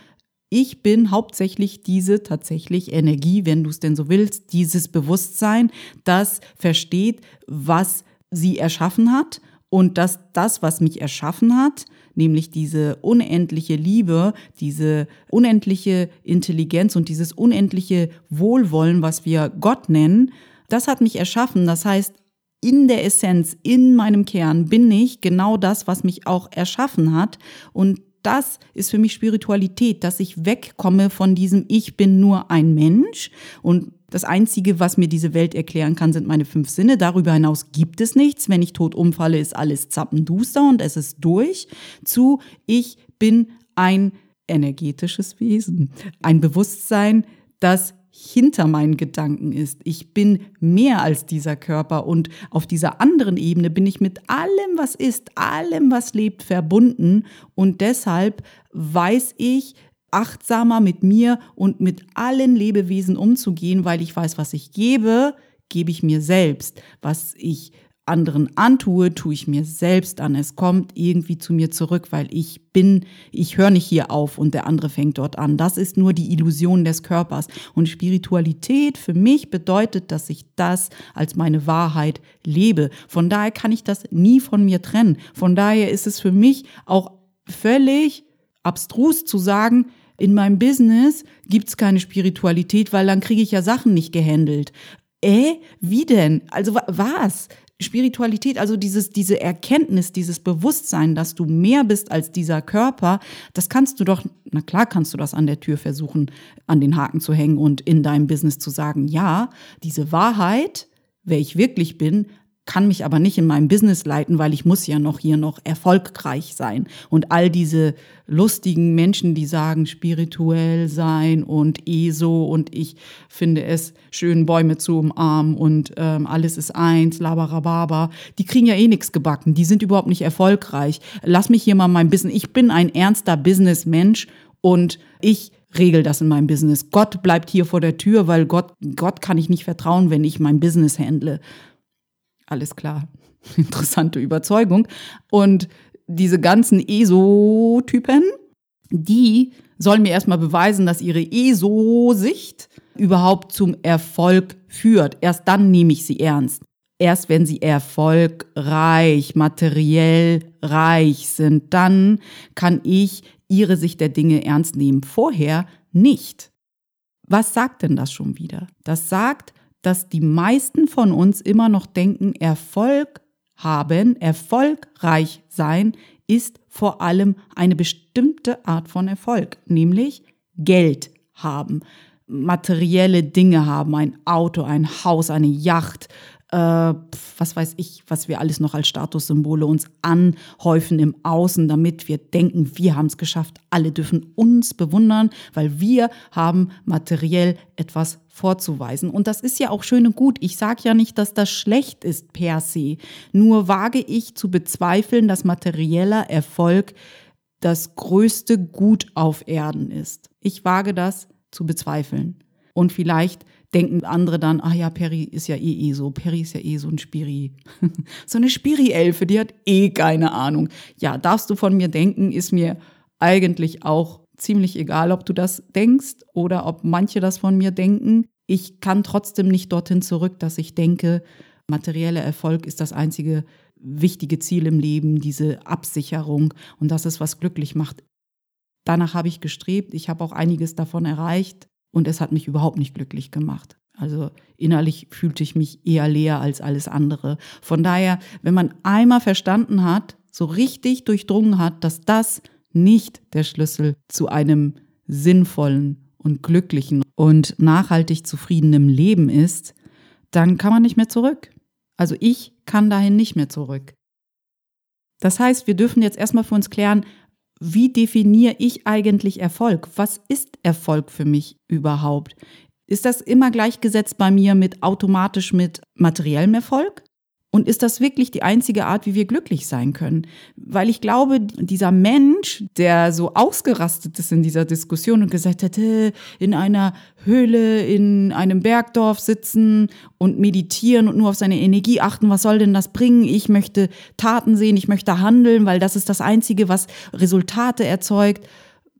ich 0.50 0.84
bin 0.84 1.12
hauptsächlich 1.12 1.84
diese 1.84 2.24
tatsächlich 2.24 2.94
Energie, 2.94 3.46
wenn 3.46 3.64
du 3.64 3.70
es 3.70 3.80
denn 3.80 3.96
so 3.96 4.08
willst, 4.08 4.54
dieses 4.54 4.88
Bewusstsein, 4.88 5.72
das 6.04 6.42
versteht, 6.56 7.22
was 7.48 8.06
sie 8.32 8.58
erschaffen 8.58 9.12
hat 9.12 9.42
und 9.74 9.98
dass 9.98 10.20
das, 10.34 10.62
was 10.62 10.82
mich 10.82 11.02
erschaffen 11.02 11.58
hat, 11.58 11.86
nämlich 12.14 12.52
diese 12.52 12.98
unendliche 12.98 13.76
Liebe, 13.76 14.34
diese 14.60 15.08
unendliche 15.32 16.12
Intelligenz 16.22 16.96
und 16.96 17.10
dieses 17.10 17.34
unendliche 17.34 18.10
Wohlwollen, 18.30 19.02
was 19.02 19.26
wir 19.26 19.50
Gott 19.50 19.90
nennen, 19.90 20.32
das 20.70 20.88
hat 20.88 21.02
mich 21.02 21.16
erschaffen. 21.16 21.66
Das 21.66 21.86
heißt, 21.86 22.14
in 22.62 22.88
der 22.88 23.04
Essenz, 23.04 23.58
in 23.64 23.96
meinem 23.96 24.26
Kern 24.26 24.66
bin 24.66 24.92
ich 24.92 25.22
genau 25.22 25.58
das, 25.58 25.88
was 25.88 26.04
mich 26.04 26.28
auch 26.28 26.50
erschaffen 26.52 27.16
hat. 27.16 27.40
Und 27.74 28.00
das 28.22 28.60
ist 28.76 28.92
für 28.92 29.00
mich 29.00 29.14
Spiritualität, 29.14 30.04
dass 30.04 30.20
ich 30.20 30.46
wegkomme 30.46 31.10
von 31.10 31.34
diesem 31.34 31.66
Ich 31.68 31.98
bin 31.98 32.20
nur 32.20 32.52
ein 32.52 32.76
Mensch 32.76 33.32
und 33.64 33.92
das 34.14 34.24
Einzige, 34.24 34.80
was 34.80 34.98
mir 34.98 35.08
diese 35.08 35.34
Welt 35.34 35.56
erklären 35.56 35.96
kann, 35.96 36.14
sind 36.14 36.28
meine 36.28 36.46
fünf 36.46 36.70
Sinne. 36.70 36.98
Darüber 36.98 37.34
hinaus 37.34 37.72
gibt 37.72 38.00
es 38.00 38.16
nichts. 38.16 38.48
Wenn 38.48 38.62
ich 38.62 38.74
tot 38.74 38.94
umfalle, 38.94 39.40
ist 39.40 39.56
alles 39.56 39.90
zappenduster 39.90 40.70
und 40.70 40.82
es 40.82 40.98
ist 40.98 41.18
durch. 41.20 41.68
Zu 42.06 42.40
ich 42.68 42.98
bin 43.18 43.48
ein 43.74 44.12
energetisches 44.48 45.40
Wesen, 45.40 45.90
ein 46.22 46.42
Bewusstsein, 46.42 47.26
das 47.60 47.96
hinter 48.12 48.68
meinen 48.68 48.98
Gedanken 48.98 49.52
ist. 49.52 49.82
Ich 49.84 50.14
bin 50.14 50.42
mehr 50.60 51.02
als 51.02 51.26
dieser 51.26 51.56
Körper 51.56 52.06
und 52.06 52.30
auf 52.52 52.68
dieser 52.68 53.02
anderen 53.02 53.38
Ebene 53.38 53.72
bin 53.72 53.88
ich 53.88 54.00
mit 54.00 54.20
allem, 54.30 54.78
was 54.78 54.94
ist, 54.94 55.32
allem, 55.36 55.90
was 55.90 56.14
lebt, 56.14 56.44
verbunden 56.44 57.26
und 57.56 57.82
deshalb 57.82 58.44
weiß 58.74 59.34
ich, 59.38 59.74
achtsamer 60.14 60.80
mit 60.80 61.04
mir 61.04 61.40
und 61.56 61.82
mit 61.82 62.06
allen 62.14 62.56
Lebewesen 62.56 63.18
umzugehen, 63.18 63.84
weil 63.86 64.02
ich 64.02 64.16
weiß, 64.16 64.38
was 64.38 64.54
ich 64.54 64.72
gebe, 64.72 65.34
gebe 65.70 65.92
ich 65.92 66.04
mir 66.04 66.22
selbst. 66.22 66.82
Was 67.02 67.34
ich 67.38 67.72
anderen 68.06 68.50
antue, 68.58 69.16
tue 69.16 69.34
ich 69.34 69.48
mir 69.48 69.64
selbst 69.64 70.20
an. 70.20 70.36
Es 70.36 70.56
kommt 70.56 70.92
irgendwie 70.96 71.38
zu 71.38 71.54
mir 71.54 71.72
zurück, 71.72 72.08
weil 72.12 72.28
ich 72.32 72.72
bin, 72.74 73.06
ich 73.32 73.58
höre 73.58 73.70
nicht 73.70 73.86
hier 73.86 74.12
auf 74.12 74.38
und 74.38 74.54
der 74.54 74.68
andere 74.68 74.90
fängt 74.90 75.18
dort 75.18 75.40
an. 75.40 75.56
Das 75.56 75.78
ist 75.78 75.96
nur 75.96 76.12
die 76.12 76.34
Illusion 76.34 76.84
des 76.84 77.04
Körpers. 77.04 77.48
Und 77.74 77.88
Spiritualität 77.88 78.98
für 78.98 79.14
mich 79.14 79.50
bedeutet, 79.50 80.12
dass 80.12 80.30
ich 80.30 80.46
das 80.56 80.90
als 81.14 81.36
meine 81.36 81.66
Wahrheit 81.66 82.20
lebe. 82.46 82.90
Von 83.08 83.30
daher 83.30 83.52
kann 83.52 83.72
ich 83.72 83.86
das 83.86 84.04
nie 84.12 84.42
von 84.42 84.66
mir 84.66 84.82
trennen. 84.82 85.18
Von 85.34 85.56
daher 85.56 85.90
ist 85.90 86.06
es 86.06 86.20
für 86.20 86.34
mich 86.34 86.66
auch 86.86 87.12
völlig 87.46 88.26
abstrus 88.64 89.24
zu 89.24 89.38
sagen, 89.38 89.88
in 90.18 90.34
meinem 90.34 90.60
Business 90.60 91.24
gibt 91.48 91.70
es 91.70 91.78
keine 91.78 92.00
Spiritualität, 92.00 92.94
weil 92.94 93.08
dann 93.08 93.20
kriege 93.20 93.42
ich 93.42 93.52
ja 93.52 93.62
Sachen 93.62 93.94
nicht 93.94 94.12
gehandelt. 94.12 94.72
Äh, 95.22 95.56
wie 95.80 96.06
denn? 96.06 96.44
Also 96.52 96.76
was? 96.88 97.48
Spiritualität, 97.82 98.58
also 98.58 98.78
dieses, 98.78 99.10
diese 99.10 99.42
Erkenntnis, 99.42 100.12
dieses 100.12 100.40
Bewusstsein, 100.40 101.16
dass 101.16 101.36
du 101.36 101.46
mehr 101.46 101.84
bist 101.84 102.12
als 102.12 102.32
dieser 102.32 102.62
Körper, 102.62 103.20
das 103.54 103.68
kannst 103.68 104.00
du 104.00 104.04
doch, 104.04 104.24
na 104.52 104.62
klar 104.62 104.86
kannst 104.86 105.14
du 105.14 105.18
das 105.18 105.34
an 105.34 105.48
der 105.48 105.60
Tür 105.60 105.78
versuchen, 105.78 106.32
an 106.68 106.80
den 106.80 106.96
Haken 106.96 107.20
zu 107.20 107.34
hängen 107.34 107.58
und 107.58 107.82
in 107.82 108.04
deinem 108.04 108.28
Business 108.28 108.60
zu 108.60 108.70
sagen, 108.70 109.08
ja, 109.08 109.50
diese 109.84 110.12
Wahrheit, 110.12 110.88
wer 111.24 111.40
ich 111.40 111.58
wirklich 111.58 111.98
bin, 111.98 112.28
kann 112.66 112.88
mich 112.88 113.04
aber 113.04 113.20
nicht 113.20 113.38
in 113.38 113.46
meinem 113.46 113.68
Business 113.68 114.06
leiten, 114.06 114.38
weil 114.38 114.54
ich 114.54 114.64
muss 114.64 114.88
ja 114.88 114.98
noch 114.98 115.20
hier 115.20 115.36
noch 115.36 115.60
erfolgreich 115.64 116.54
sein. 116.56 116.88
Und 117.10 117.32
all 117.32 117.50
diese 117.50 117.94
lustigen 118.26 118.96
Menschen, 118.96 119.36
die 119.36 119.46
sagen, 119.46 119.86
spirituell 119.86 120.88
sein 120.88 121.44
und 121.44 121.88
ESO 121.88 122.46
und 122.46 122.74
ich 122.74 122.96
finde 123.28 123.66
es 123.66 123.94
schön, 124.12 124.46
Bäume 124.46 124.78
zu 124.78 125.00
umarmen 125.00 125.56
und 125.56 125.94
ähm, 125.98 126.26
alles 126.26 126.58
ist 126.58 126.74
eins, 126.74 127.20
labarababa, 127.20 128.10
die 128.40 128.46
kriegen 128.46 128.68
ja 128.68 128.76
eh 128.76 128.88
nichts 128.88 129.12
gebacken, 129.12 129.54
die 129.54 129.66
sind 129.66 129.84
überhaupt 129.84 130.08
nicht 130.08 130.22
erfolgreich. 130.22 131.02
Lass 131.22 131.50
mich 131.50 131.64
hier 131.64 131.76
mal 131.76 131.90
mein 131.90 132.10
Business, 132.10 132.34
ich 132.34 132.54
bin 132.54 132.72
ein 132.72 132.96
ernster 132.96 133.36
Businessmensch 133.36 134.28
und 134.62 135.00
ich 135.20 135.52
regel 135.78 136.04
das 136.04 136.22
in 136.22 136.28
meinem 136.28 136.48
Business. 136.48 136.92
Gott 136.92 137.22
bleibt 137.24 137.50
hier 137.50 137.66
vor 137.66 137.82
der 137.82 137.98
Tür, 137.98 138.28
weil 138.28 138.46
Gott, 138.46 138.74
Gott 138.96 139.22
kann 139.22 139.38
ich 139.38 139.50
nicht 139.50 139.64
vertrauen, 139.64 140.10
wenn 140.10 140.24
ich 140.24 140.40
mein 140.40 140.60
Business 140.60 141.00
handle. 141.00 141.40
Alles 142.54 142.76
klar. 142.76 143.08
Interessante 143.58 144.20
Überzeugung. 144.20 144.88
Und 145.32 145.68
diese 146.06 146.40
ganzen 146.40 146.80
ESO-Typen, 146.88 148.22
die 148.92 149.54
sollen 149.80 150.04
mir 150.04 150.12
erstmal 150.12 150.38
beweisen, 150.38 150.86
dass 150.86 151.02
ihre 151.02 151.24
ESO-Sicht 151.32 152.70
überhaupt 152.96 153.54
zum 153.54 153.76
Erfolg 153.82 154.56
führt. 154.68 155.18
Erst 155.22 155.48
dann 155.48 155.72
nehme 155.72 155.94
ich 155.94 156.06
sie 156.06 156.20
ernst. 156.20 156.62
Erst 157.00 157.28
wenn 157.28 157.48
sie 157.48 157.60
erfolgreich, 157.60 159.34
materiell 159.34 160.54
reich 160.62 161.30
sind, 161.30 161.74
dann 161.74 162.20
kann 162.54 162.82
ich 162.84 163.24
ihre 163.48 163.78
Sicht 163.78 164.00
der 164.00 164.10
Dinge 164.10 164.46
ernst 164.46 164.76
nehmen. 164.76 165.02
Vorher 165.02 165.66
nicht. 165.92 166.52
Was 167.28 167.56
sagt 167.56 167.82
denn 167.82 167.96
das 167.96 168.14
schon 168.14 168.38
wieder? 168.38 168.68
Das 168.84 169.10
sagt, 169.10 169.54
dass 169.84 170.10
die 170.10 170.22
meisten 170.22 170.88
von 170.88 171.12
uns 171.12 171.40
immer 171.40 171.70
noch 171.70 171.86
denken, 171.86 172.34
Erfolg 172.36 173.22
haben, 173.56 174.20
erfolgreich 174.20 175.44
sein, 175.50 175.94
ist 176.26 176.60
vor 176.68 177.02
allem 177.02 177.36
eine 177.56 177.76
bestimmte 177.76 178.66
Art 178.66 178.88
von 178.88 179.08
Erfolg, 179.08 179.58
nämlich 179.68 180.24
Geld 180.58 181.12
haben, 181.34 181.82
materielle 182.26 183.24
Dinge 183.24 183.66
haben, 183.66 183.94
ein 183.96 184.18
Auto, 184.26 184.64
ein 184.64 184.88
Haus, 185.04 185.30
eine 185.30 185.48
Yacht, 185.48 186.08
äh, 186.54 186.94
was 187.38 187.56
weiß 187.56 187.74
ich, 187.78 188.04
was 188.08 188.28
wir 188.28 188.40
alles 188.40 188.60
noch 188.60 188.76
als 188.76 188.88
Statussymbole 188.88 189.66
uns 189.66 189.88
anhäufen 190.04 191.00
im 191.00 191.16
Außen, 191.24 191.68
damit 191.68 192.08
wir 192.08 192.20
denken, 192.20 192.78
wir 192.78 192.96
haben 192.96 193.08
es 193.08 193.18
geschafft. 193.18 193.58
Alle 193.72 193.92
dürfen 193.92 194.34
uns 194.36 194.76
bewundern, 194.76 195.32
weil 195.56 195.80
wir 195.80 196.12
haben 196.32 196.70
materiell 196.86 197.58
etwas 197.76 198.20
vorzuweisen. 198.28 199.10
Und 199.10 199.26
das 199.26 199.42
ist 199.42 199.60
ja 199.60 199.72
auch 199.72 199.82
schön 199.82 200.06
und 200.06 200.16
gut. 200.16 200.38
Ich 200.42 200.58
sage 200.58 200.84
ja 200.84 200.94
nicht, 200.94 201.18
dass 201.18 201.34
das 201.34 201.50
schlecht 201.50 202.04
ist 202.04 202.34
per 202.34 202.62
se. 202.62 202.98
Nur 203.32 203.68
wage 203.68 204.00
ich 204.00 204.36
zu 204.36 204.52
bezweifeln, 204.52 205.28
dass 205.28 205.44
materieller 205.44 206.30
Erfolg 206.30 206.94
das 207.62 207.96
größte 207.96 208.60
Gut 208.60 209.08
auf 209.16 209.48
Erden 209.48 209.90
ist. 209.90 210.30
Ich 210.40 210.64
wage 210.64 210.94
das 210.94 211.28
zu 211.50 211.66
bezweifeln. 211.66 212.44
Und 212.76 212.92
vielleicht 212.92 213.44
denken 213.74 214.04
andere 214.04 214.40
dann, 214.40 214.62
ah 214.62 214.74
ja, 214.74 214.90
Perry 214.90 215.24
ist 215.24 215.48
ja 215.48 215.56
eh 215.56 215.90
eh 215.90 215.94
so, 215.94 216.12
Perry 216.12 216.42
ist 216.42 216.54
ja 216.54 216.62
eh 216.62 216.78
so 216.78 216.90
ein 216.90 216.98
Spiri. 216.98 217.54
so 218.26 218.38
eine 218.38 218.50
Spiri-Elfe, 218.50 219.26
die 219.26 219.40
hat 219.40 219.54
eh 219.66 219.90
keine 219.90 220.32
Ahnung. 220.32 220.70
Ja, 221.00 221.18
darfst 221.18 221.50
du 221.50 221.56
von 221.56 221.76
mir 221.76 221.88
denken, 221.88 222.32
ist 222.32 222.52
mir 222.52 222.78
eigentlich 223.20 223.84
auch 223.84 224.22
ziemlich 224.38 224.78
egal, 224.78 225.12
ob 225.12 225.26
du 225.26 225.34
das 225.34 225.64
denkst 225.76 226.24
oder 226.34 226.66
ob 226.66 226.84
manche 226.84 227.20
das 227.20 227.38
von 227.38 227.58
mir 227.58 227.72
denken. 227.72 228.28
Ich 228.48 228.80
kann 228.80 229.04
trotzdem 229.04 229.48
nicht 229.48 229.72
dorthin 229.72 230.02
zurück, 230.02 230.40
dass 230.40 230.58
ich 230.58 230.76
denke, 230.76 231.24
materieller 231.68 232.22
Erfolg 232.22 232.66
ist 232.66 232.82
das 232.82 232.92
einzige 232.92 233.46
wichtige 233.76 234.40
Ziel 234.40 234.68
im 234.68 234.80
Leben, 234.80 235.20
diese 235.20 235.66
Absicherung 235.66 236.54
und 236.80 236.90
das 236.90 237.06
ist, 237.06 237.20
was 237.20 237.40
glücklich 237.40 237.76
macht. 237.76 238.04
Danach 238.86 239.14
habe 239.14 239.28
ich 239.28 239.40
gestrebt, 239.40 239.94
ich 239.94 240.10
habe 240.10 240.24
auch 240.24 240.32
einiges 240.32 240.76
davon 240.76 241.06
erreicht, 241.06 241.68
und 241.94 242.08
es 242.08 242.20
hat 242.20 242.32
mich 242.34 242.48
überhaupt 242.48 242.78
nicht 242.78 242.94
glücklich 242.96 243.32
gemacht. 243.32 243.78
Also 243.96 244.32
innerlich 244.58 245.08
fühlte 245.12 245.44
ich 245.44 245.56
mich 245.56 245.86
eher 245.86 246.08
leer 246.08 246.42
als 246.42 246.60
alles 246.60 246.88
andere. 246.88 247.38
Von 247.62 247.84
daher, 247.84 248.20
wenn 248.42 248.56
man 248.56 248.74
einmal 248.84 249.22
verstanden 249.22 249.84
hat, 249.84 250.18
so 250.32 250.46
richtig 250.46 251.06
durchdrungen 251.06 251.60
hat, 251.60 251.84
dass 251.84 252.02
das 252.02 252.42
nicht 252.74 253.22
der 253.34 253.44
Schlüssel 253.44 253.96
zu 254.10 254.28
einem 254.28 254.74
sinnvollen 255.06 256.10
und 256.18 256.42
glücklichen 256.42 257.04
und 257.16 257.56
nachhaltig 257.60 258.26
zufriedenen 258.26 258.90
Leben 258.90 259.30
ist, 259.30 259.76
dann 260.32 260.58
kann 260.58 260.74
man 260.74 260.82
nicht 260.82 260.98
mehr 260.98 261.10
zurück. 261.10 261.52
Also 261.96 262.16
ich 262.20 262.54
kann 262.66 262.90
dahin 262.90 263.16
nicht 263.16 263.36
mehr 263.36 263.50
zurück. 263.50 263.94
Das 265.20 265.40
heißt, 265.40 265.68
wir 265.68 265.76
dürfen 265.76 266.02
jetzt 266.02 266.18
erstmal 266.18 266.44
für 266.44 266.56
uns 266.56 266.72
klären, 266.72 267.06
wie 267.60 267.92
definiere 267.92 268.56
ich 268.60 268.88
eigentlich 268.88 269.40
Erfolg? 269.40 269.90
Was 269.96 270.22
ist 270.28 270.58
Erfolg 270.64 271.12
für 271.12 271.26
mich 271.26 271.58
überhaupt? 271.68 272.36
Ist 272.88 273.06
das 273.06 273.22
immer 273.22 273.52
gleichgesetzt 273.52 274.18
bei 274.18 274.32
mir 274.32 274.56
mit 274.56 274.84
automatisch 274.84 275.54
mit 275.54 275.82
materiellem 275.96 276.54
Erfolg? 276.56 277.04
Und 277.56 277.68
ist 277.68 277.84
das 277.84 278.02
wirklich 278.02 278.32
die 278.32 278.42
einzige 278.42 278.88
Art, 278.88 279.06
wie 279.06 279.14
wir 279.14 279.26
glücklich 279.26 279.68
sein 279.68 279.94
können? 279.94 280.26
Weil 280.56 280.90
ich 280.90 281.02
glaube, 281.02 281.40
dieser 281.40 281.92
Mensch, 281.92 282.64
der 282.78 283.14
so 283.14 283.36
ausgerastet 283.36 284.18
ist 284.18 284.32
in 284.32 284.42
dieser 284.42 284.66
Diskussion 284.66 285.22
und 285.22 285.30
gesagt 285.30 285.62
hätte, 285.62 286.14
in 286.40 286.56
einer 286.56 286.94
Höhle, 287.24 287.86
in 287.86 288.32
einem 288.32 288.62
Bergdorf 288.62 289.20
sitzen 289.20 289.90
und 290.18 290.40
meditieren 290.40 291.08
und 291.08 291.16
nur 291.16 291.30
auf 291.30 291.36
seine 291.36 291.60
Energie 291.60 292.02
achten, 292.02 292.28
was 292.28 292.42
soll 292.42 292.58
denn 292.58 292.74
das 292.74 292.88
bringen? 292.88 293.24
Ich 293.24 293.50
möchte 293.50 293.90
Taten 294.18 294.58
sehen, 294.58 294.76
ich 294.76 294.88
möchte 294.88 295.20
handeln, 295.20 295.68
weil 295.68 295.78
das 295.78 295.96
ist 295.96 296.10
das 296.10 296.22
Einzige, 296.22 296.70
was 296.70 296.88
Resultate 297.14 297.86
erzeugt 297.86 298.48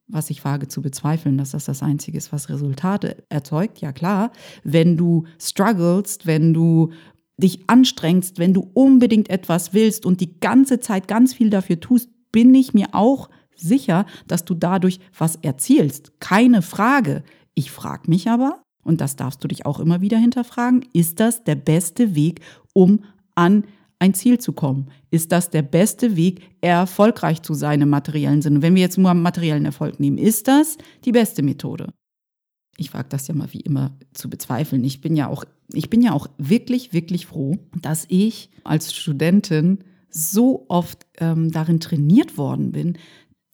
was 0.08 0.30
ich 0.30 0.44
wage 0.46 0.68
zu 0.68 0.82
bezweifeln, 0.82 1.38
dass 1.38 1.52
das 1.52 1.66
das 1.66 1.82
Einzige 1.82 2.18
ist, 2.18 2.32
was 2.32 2.50
Resultate 2.50 3.24
erzeugt. 3.30 3.80
Ja 3.80 3.92
klar, 3.92 4.32
wenn 4.64 4.96
du 4.96 5.26
strugglest, 5.40 6.28
wenn 6.28 6.54
du 6.54 6.92
dich 7.38 7.62
anstrengst, 7.68 8.38
wenn 8.40 8.54
du 8.54 8.70
unbedingt 8.74 9.30
etwas 9.30 9.74
willst 9.74 10.06
und 10.06 10.22
die 10.22 10.40
ganze 10.40 10.80
Zeit 10.80 11.08
ganz 11.08 11.34
viel 11.34 11.50
dafür 11.50 11.80
tust, 11.80 12.10
bin 12.32 12.54
ich 12.54 12.74
mir 12.74 12.90
auch 12.94 13.30
sicher, 13.56 14.06
dass 14.28 14.46
du 14.46 14.54
dadurch 14.54 15.00
was 15.18 15.36
erzielst. 15.38 16.20
Keine 16.20 16.62
Frage. 16.62 17.24
Ich 17.54 17.72
frage 17.72 18.10
mich 18.10 18.30
aber, 18.30 18.64
und 18.84 19.02
das 19.02 19.16
darfst 19.16 19.44
du 19.44 19.48
dich 19.48 19.66
auch 19.66 19.80
immer 19.80 20.02
wieder 20.02 20.18
hinterfragen, 20.18 20.86
ist 20.94 21.20
das 21.20 21.44
der 21.44 21.56
beste 21.56 22.16
Weg, 22.16 22.42
um 22.74 23.04
an 23.36 23.64
ein 24.00 24.14
Ziel 24.14 24.38
zu 24.38 24.52
kommen? 24.52 24.90
Ist 25.12 25.32
das 25.32 25.50
der 25.50 25.62
beste 25.62 26.18
Weg, 26.18 26.42
erfolgreich 26.62 27.42
zu 27.42 27.54
sein 27.54 27.82
im 27.82 27.90
materiellen 27.90 28.42
Sinne? 28.42 28.62
Wenn 28.62 28.76
wir 28.76 28.82
jetzt 28.82 28.98
nur 28.98 29.14
materiellen 29.14 29.66
Erfolg 29.66 30.00
nehmen, 30.00 30.18
ist 30.18 30.48
das 30.48 30.78
die 31.06 31.14
beste 31.14 31.42
Methode? 31.42 31.88
Ich 32.76 32.94
wage 32.94 33.08
das 33.10 33.28
ja 33.28 33.36
mal 33.36 33.54
wie 33.54 33.62
immer 33.62 33.96
zu 34.14 34.30
bezweifeln. 34.30 34.84
Ich 34.84 35.00
bin 35.00 35.16
ja 35.16 35.30
auch, 35.30 35.46
ich 35.72 35.90
bin 35.90 36.02
ja 36.02 36.14
auch 36.14 36.28
wirklich, 36.38 36.94
wirklich 36.94 37.26
froh, 37.26 37.58
dass 37.82 38.06
ich 38.10 38.50
als 38.64 38.94
Studentin 38.94 39.80
so 40.10 40.66
oft 40.68 41.06
ähm, 41.18 41.52
darin 41.52 41.80
trainiert 41.80 42.38
worden 42.38 42.72
bin, 42.72 42.98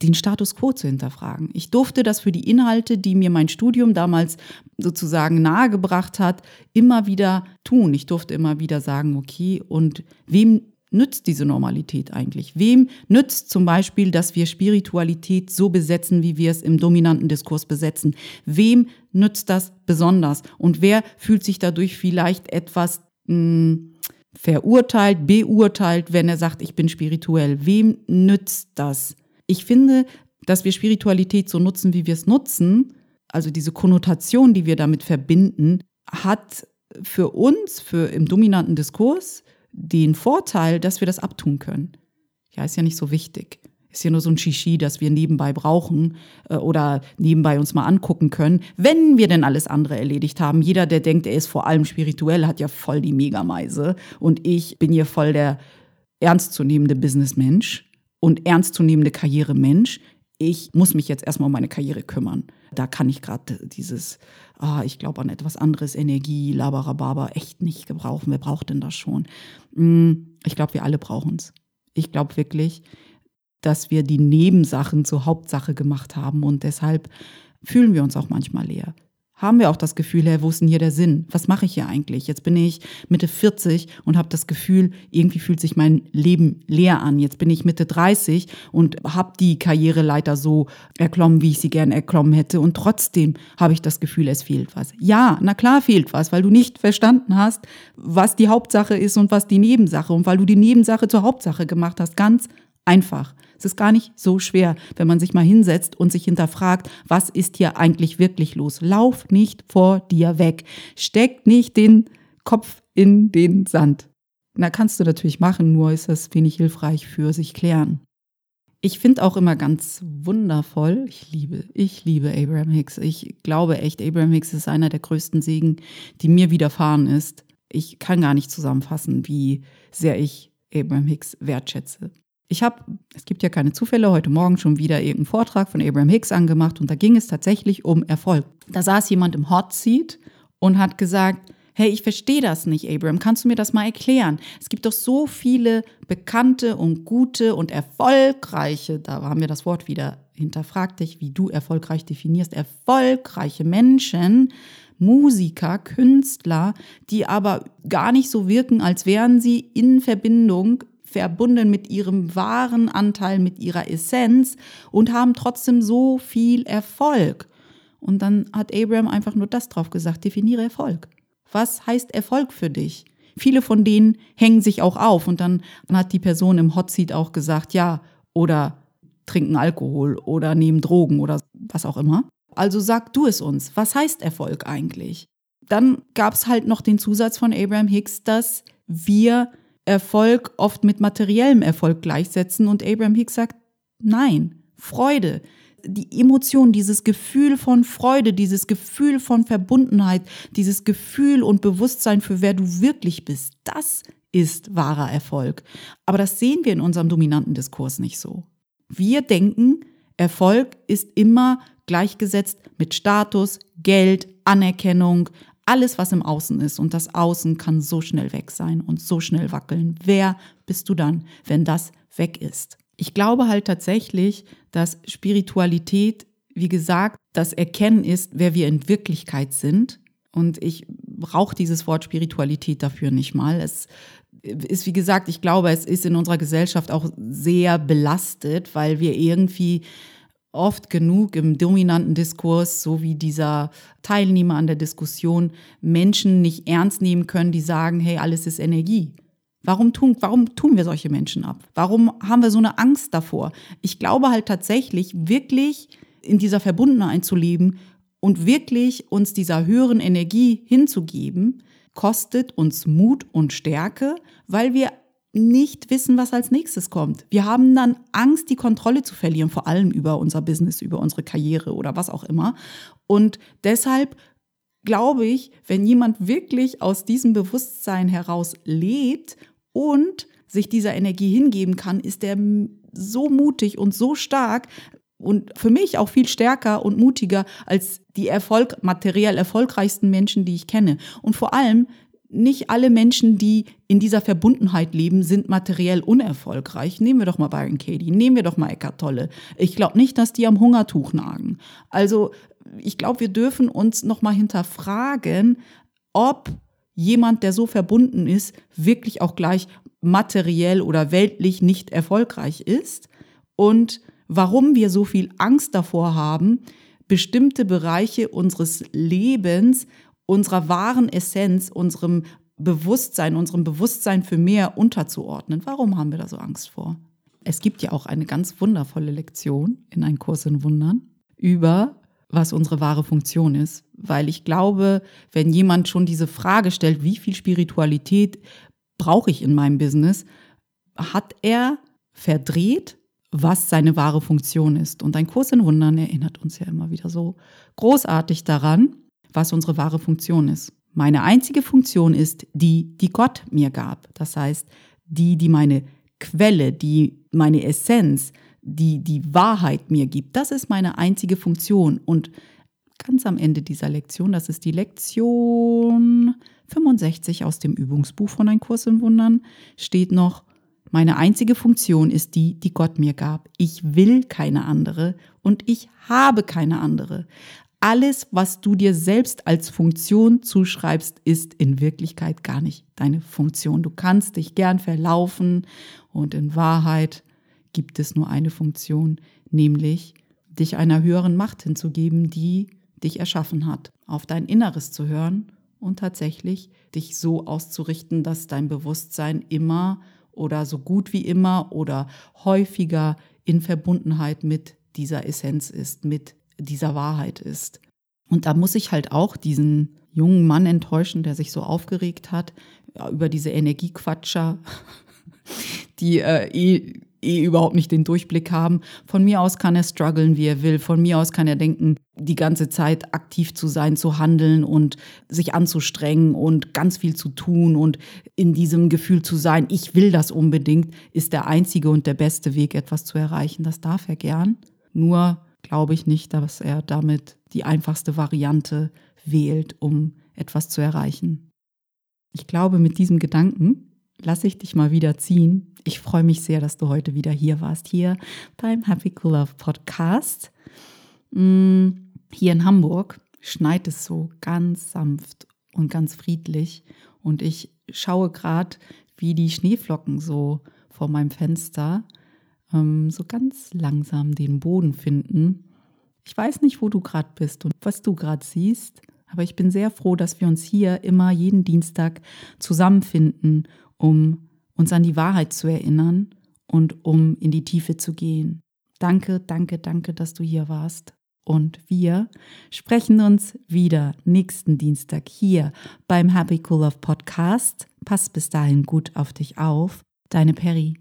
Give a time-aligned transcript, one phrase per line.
[0.02, 1.50] den Status quo zu hinterfragen.
[1.54, 4.38] Ich durfte das für die Inhalte, die mir mein Studium damals
[4.78, 6.42] sozusagen nahegebracht hat,
[6.74, 7.94] immer wieder tun.
[7.94, 12.58] Ich durfte immer wieder sagen, okay, und wem nützt diese Normalität eigentlich?
[12.58, 17.66] Wem nützt zum Beispiel, dass wir Spiritualität so besetzen, wie wir es im dominanten Diskurs
[17.66, 18.16] besetzen?
[18.46, 20.42] Wem nützt das besonders?
[20.58, 23.96] Und wer fühlt sich dadurch vielleicht etwas mh, hm,
[24.36, 27.66] verurteilt, beurteilt, wenn er sagt, ich bin spirituell?
[27.66, 29.16] Wem nützt das?
[29.48, 30.06] Ich finde,
[30.46, 32.94] dass wir Spiritualität so nutzen, wie wir es nutzen,
[33.28, 36.68] also diese Konnotation, die wir damit verbinden, hat
[37.04, 41.94] für uns, für im dominanten Diskurs, den Vorteil, dass wir das abtun können.
[42.52, 43.60] Ja, ist ja nicht so wichtig.
[43.92, 46.18] Ist ja nur so ein Shishi, das wir nebenbei brauchen
[46.50, 50.62] äh, oder nebenbei uns mal angucken können, wenn wir denn alles andere erledigt haben.
[50.62, 53.96] Jeder, der denkt, er ist vor allem spirituell, hat ja voll die Megameise.
[54.20, 55.58] Und ich bin hier voll der
[56.20, 60.02] ernstzunehmende Businessmensch und ernstzunehmende Karrieremensch.
[60.38, 62.44] Ich muss mich jetzt erstmal um meine Karriere kümmern.
[62.74, 64.20] Da kann ich gerade dieses,
[64.58, 68.32] ah, ich glaube an etwas anderes, Energie, Labarababa, echt nicht gebrauchen.
[68.32, 69.28] Wer braucht denn das schon?
[69.76, 71.54] Hm, ich glaube, wir alle brauchen es.
[71.94, 72.84] Ich glaube wirklich,
[73.62, 77.10] dass wir die Nebensachen zur Hauptsache gemacht haben und deshalb
[77.64, 78.94] fühlen wir uns auch manchmal leer
[79.40, 81.26] haben wir auch das Gefühl, hey, wo ist denn hier der Sinn?
[81.32, 82.28] Was mache ich hier eigentlich?
[82.28, 87.02] Jetzt bin ich Mitte 40 und habe das Gefühl, irgendwie fühlt sich mein Leben leer
[87.02, 87.20] an.
[87.20, 90.68] Jetzt bin ich Mitte 30 und habe die Karriereleiter so
[90.98, 92.60] erklommen, wie ich sie gern erklommen hätte.
[92.60, 94.92] Und trotzdem habe ich das Gefühl, es fehlt was.
[95.00, 97.62] Ja, na klar fehlt was, weil du nicht verstanden hast,
[97.96, 100.12] was die Hauptsache ist und was die Nebensache.
[100.12, 102.18] Und weil du die Nebensache zur Hauptsache gemacht hast.
[102.18, 102.50] Ganz
[102.90, 103.36] einfach.
[103.58, 107.30] Es ist gar nicht so schwer, wenn man sich mal hinsetzt und sich hinterfragt, was
[107.30, 108.82] ist hier eigentlich wirklich los?
[108.82, 110.64] Lauf nicht vor dir weg.
[110.96, 112.06] Steck nicht den
[112.46, 114.10] Kopf in den Sand.
[114.58, 118.00] Na, kannst du natürlich machen, nur ist das wenig hilfreich für sich klären.
[118.82, 122.98] Ich finde auch immer ganz wundervoll, ich liebe, ich liebe Abraham Hicks.
[122.98, 125.78] Ich glaube echt, Abraham Hicks ist einer der größten Segen,
[126.22, 127.44] die mir widerfahren ist.
[127.70, 132.12] Ich kann gar nicht zusammenfassen, wie sehr ich Abraham Hicks wertschätze.
[132.52, 136.10] Ich habe, es gibt ja keine Zufälle, heute Morgen schon wieder irgendeinen Vortrag von Abraham
[136.10, 138.44] Hicks angemacht und da ging es tatsächlich um Erfolg.
[138.68, 140.18] Da saß jemand im Hot Seat
[140.58, 144.40] und hat gesagt, hey, ich verstehe das nicht, Abraham, kannst du mir das mal erklären?
[144.60, 149.88] Es gibt doch so viele bekannte und gute und erfolgreiche, da haben wir das Wort
[149.88, 154.54] wieder, hinterfrag dich, wie du erfolgreich definierst, erfolgreiche Menschen,
[154.98, 156.74] Musiker, Künstler,
[157.12, 162.90] die aber gar nicht so wirken, als wären sie in Verbindung verbunden mit ihrem wahren
[162.90, 164.56] Anteil, mit ihrer Essenz
[164.92, 167.48] und haben trotzdem so viel Erfolg.
[168.00, 171.08] Und dann hat Abraham einfach nur das drauf gesagt, definiere Erfolg.
[171.52, 173.06] Was heißt Erfolg für dich?
[173.38, 177.14] Viele von denen hängen sich auch auf und dann hat die Person im Hot Seat
[177.14, 178.02] auch gesagt, ja,
[178.34, 178.78] oder
[179.26, 182.26] trinken Alkohol oder nehmen Drogen oder was auch immer.
[182.56, 185.26] Also sag du es uns, was heißt Erfolg eigentlich?
[185.68, 189.52] Dann gab es halt noch den Zusatz von Abraham Hicks, dass wir
[189.90, 193.56] Erfolg oft mit materiellem Erfolg gleichsetzen und Abraham Hicks sagt,
[194.00, 195.42] nein, Freude,
[195.84, 202.40] die Emotion, dieses Gefühl von Freude, dieses Gefühl von Verbundenheit, dieses Gefühl und Bewusstsein für
[202.42, 205.64] wer du wirklich bist, das ist wahrer Erfolg.
[206.06, 208.44] Aber das sehen wir in unserem dominanten Diskurs nicht so.
[208.90, 209.80] Wir denken,
[210.18, 215.32] Erfolg ist immer gleichgesetzt mit Status, Geld, Anerkennung,
[215.70, 216.80] alles, was im Außen ist.
[216.80, 219.96] Und das Außen kann so schnell weg sein und so schnell wackeln.
[220.04, 220.36] Wer
[220.66, 222.80] bist du dann, wenn das weg ist?
[222.98, 229.54] Ich glaube halt tatsächlich, dass Spiritualität, wie gesagt, das Erkennen ist, wer wir in Wirklichkeit
[229.54, 230.00] sind.
[230.32, 233.62] Und ich brauche dieses Wort Spiritualität dafür nicht mal.
[233.62, 233.86] Es
[234.42, 239.16] ist, wie gesagt, ich glaube, es ist in unserer Gesellschaft auch sehr belastet, weil wir
[239.16, 239.82] irgendwie
[240.52, 245.52] oft genug im dominanten Diskurs, so wie dieser Teilnehmer an der Diskussion,
[245.82, 249.14] Menschen nicht ernst nehmen können, die sagen, hey, alles ist Energie.
[249.64, 251.64] Warum tun, warum tun wir solche Menschen ab?
[251.76, 253.52] Warum haben wir so eine Angst davor?
[253.82, 255.90] Ich glaube halt tatsächlich, wirklich
[256.22, 257.80] in dieser Verbundenheit zu leben
[258.20, 261.64] und wirklich uns dieser höheren Energie hinzugeben,
[261.94, 264.16] kostet uns Mut und Stärke,
[264.48, 264.92] weil wir
[265.32, 267.26] nicht wissen, was als nächstes kommt.
[267.30, 271.24] Wir haben dann Angst, die Kontrolle zu verlieren, vor allem über unser Business, über unsere
[271.24, 272.56] Karriere oder was auch immer.
[273.06, 274.16] Und deshalb
[274.84, 279.38] glaube ich, wenn jemand wirklich aus diesem Bewusstsein heraus lebt
[279.72, 282.38] und sich dieser Energie hingeben kann, ist er
[282.92, 284.68] so mutig und so stark
[285.22, 290.56] und für mich auch viel stärker und mutiger als die Erfolg, materiell erfolgreichsten Menschen, die
[290.56, 290.98] ich kenne.
[291.22, 291.88] Und vor allem,
[292.30, 297.02] nicht alle Menschen, die in dieser Verbundenheit leben, sind materiell unerfolgreich.
[297.02, 299.30] Nehmen wir doch mal Byron Katie, nehmen wir doch mal Eckart Tolle.
[299.58, 301.58] Ich glaube nicht, dass die am Hungertuch nagen.
[301.90, 302.32] Also
[302.78, 305.58] ich glaube, wir dürfen uns noch mal hinterfragen,
[306.14, 306.50] ob
[306.94, 309.68] jemand, der so verbunden ist, wirklich auch gleich
[310.02, 313.10] materiell oder weltlich nicht erfolgreich ist
[313.56, 316.60] und warum wir so viel Angst davor haben,
[317.08, 319.88] bestimmte Bereiche unseres Lebens,
[320.30, 322.22] unserer wahren Essenz, unserem
[322.56, 325.62] Bewusstsein, unserem Bewusstsein für mehr unterzuordnen.
[325.66, 326.98] Warum haben wir da so Angst vor?
[327.44, 331.02] Es gibt ja auch eine ganz wundervolle Lektion in einem Kurs in Wundern
[331.36, 331.96] über
[332.32, 333.86] was unsere wahre Funktion ist.
[333.94, 338.38] Weil ich glaube, wenn jemand schon diese Frage stellt, wie viel Spiritualität
[339.00, 340.26] brauche ich in meinem Business,
[340.96, 341.80] hat er
[342.12, 343.00] verdreht,
[343.32, 345.02] was seine wahre Funktion ist.
[345.02, 347.36] Und ein Kurs in Wundern erinnert uns ja immer wieder so
[347.78, 348.96] großartig daran,
[349.34, 350.74] was unsere wahre Funktion ist.
[350.94, 354.08] Meine einzige Funktion ist die, die Gott mir gab.
[354.16, 354.68] Das heißt,
[355.06, 355.84] die, die meine
[356.20, 360.36] Quelle, die meine Essenz, die die Wahrheit mir gibt.
[360.36, 362.00] Das ist meine einzige Funktion.
[362.06, 362.32] Und
[362.98, 366.36] ganz am Ende dieser Lektion, das ist die Lektion
[366.68, 369.42] 65 aus dem Übungsbuch von Ein Kurs in Wundern,
[369.78, 370.44] steht noch,
[370.92, 373.48] meine einzige Funktion ist die, die Gott mir gab.
[373.58, 377.28] Ich will keine andere und ich habe keine andere.
[377.82, 383.84] Alles, was du dir selbst als Funktion zuschreibst, ist in Wirklichkeit gar nicht deine Funktion.
[383.84, 385.66] Du kannst dich gern verlaufen
[386.12, 387.24] und in Wahrheit
[387.72, 390.14] gibt es nur eine Funktion, nämlich
[390.50, 392.68] dich einer höheren Macht hinzugeben, die
[393.02, 398.68] dich erschaffen hat, auf dein Inneres zu hören und tatsächlich dich so auszurichten, dass dein
[398.68, 400.02] Bewusstsein immer
[400.34, 402.08] oder so gut wie immer oder
[402.44, 403.16] häufiger
[403.46, 407.80] in Verbundenheit mit dieser Essenz ist, mit dieser Wahrheit ist.
[408.30, 412.54] Und da muss ich halt auch diesen jungen Mann enttäuschen, der sich so aufgeregt hat
[413.12, 414.58] über diese Energiequatscher,
[416.00, 418.82] die äh, eh eh überhaupt nicht den Durchblick haben.
[419.06, 420.80] Von mir aus kann er strugglen, wie er will.
[420.80, 424.98] Von mir aus kann er denken, die ganze Zeit aktiv zu sein, zu handeln und
[425.28, 427.98] sich anzustrengen und ganz viel zu tun und
[428.36, 432.56] in diesem Gefühl zu sein, ich will das unbedingt, ist der einzige und der beste
[432.56, 433.64] Weg, etwas zu erreichen.
[433.64, 434.58] Das darf er gern.
[434.94, 438.92] Nur glaube ich nicht, dass er damit die einfachste Variante
[439.26, 441.52] wählt, um etwas zu erreichen.
[442.32, 443.90] Ich glaube, mit diesem Gedanken
[444.22, 445.76] lasse ich dich mal wieder ziehen.
[445.84, 448.18] Ich freue mich sehr, dass du heute wieder hier warst, hier
[448.58, 450.52] beim Happy Cool Love Podcast.
[451.32, 451.90] Mm,
[452.32, 456.84] hier in Hamburg schneit es so ganz sanft und ganz friedlich
[457.22, 458.78] und ich schaue gerade,
[459.18, 462.04] wie die Schneeflocken so vor meinem Fenster
[462.74, 465.66] ähm, so ganz langsam den Boden finden.
[466.24, 469.72] Ich weiß nicht, wo du gerade bist und was du gerade siehst, aber ich bin
[469.72, 472.22] sehr froh, dass wir uns hier immer jeden Dienstag
[472.60, 473.68] zusammenfinden
[474.00, 476.30] um uns an die Wahrheit zu erinnern
[476.66, 478.62] und um in die Tiefe zu gehen.
[478.98, 481.14] Danke, danke, danke, dass du hier warst.
[481.46, 482.30] Und wir
[482.70, 485.72] sprechen uns wieder nächsten Dienstag hier
[486.08, 487.88] beim Happy Cool Love Podcast.
[488.06, 490.04] Pass bis dahin gut auf dich auf.
[490.30, 490.96] Deine Perry.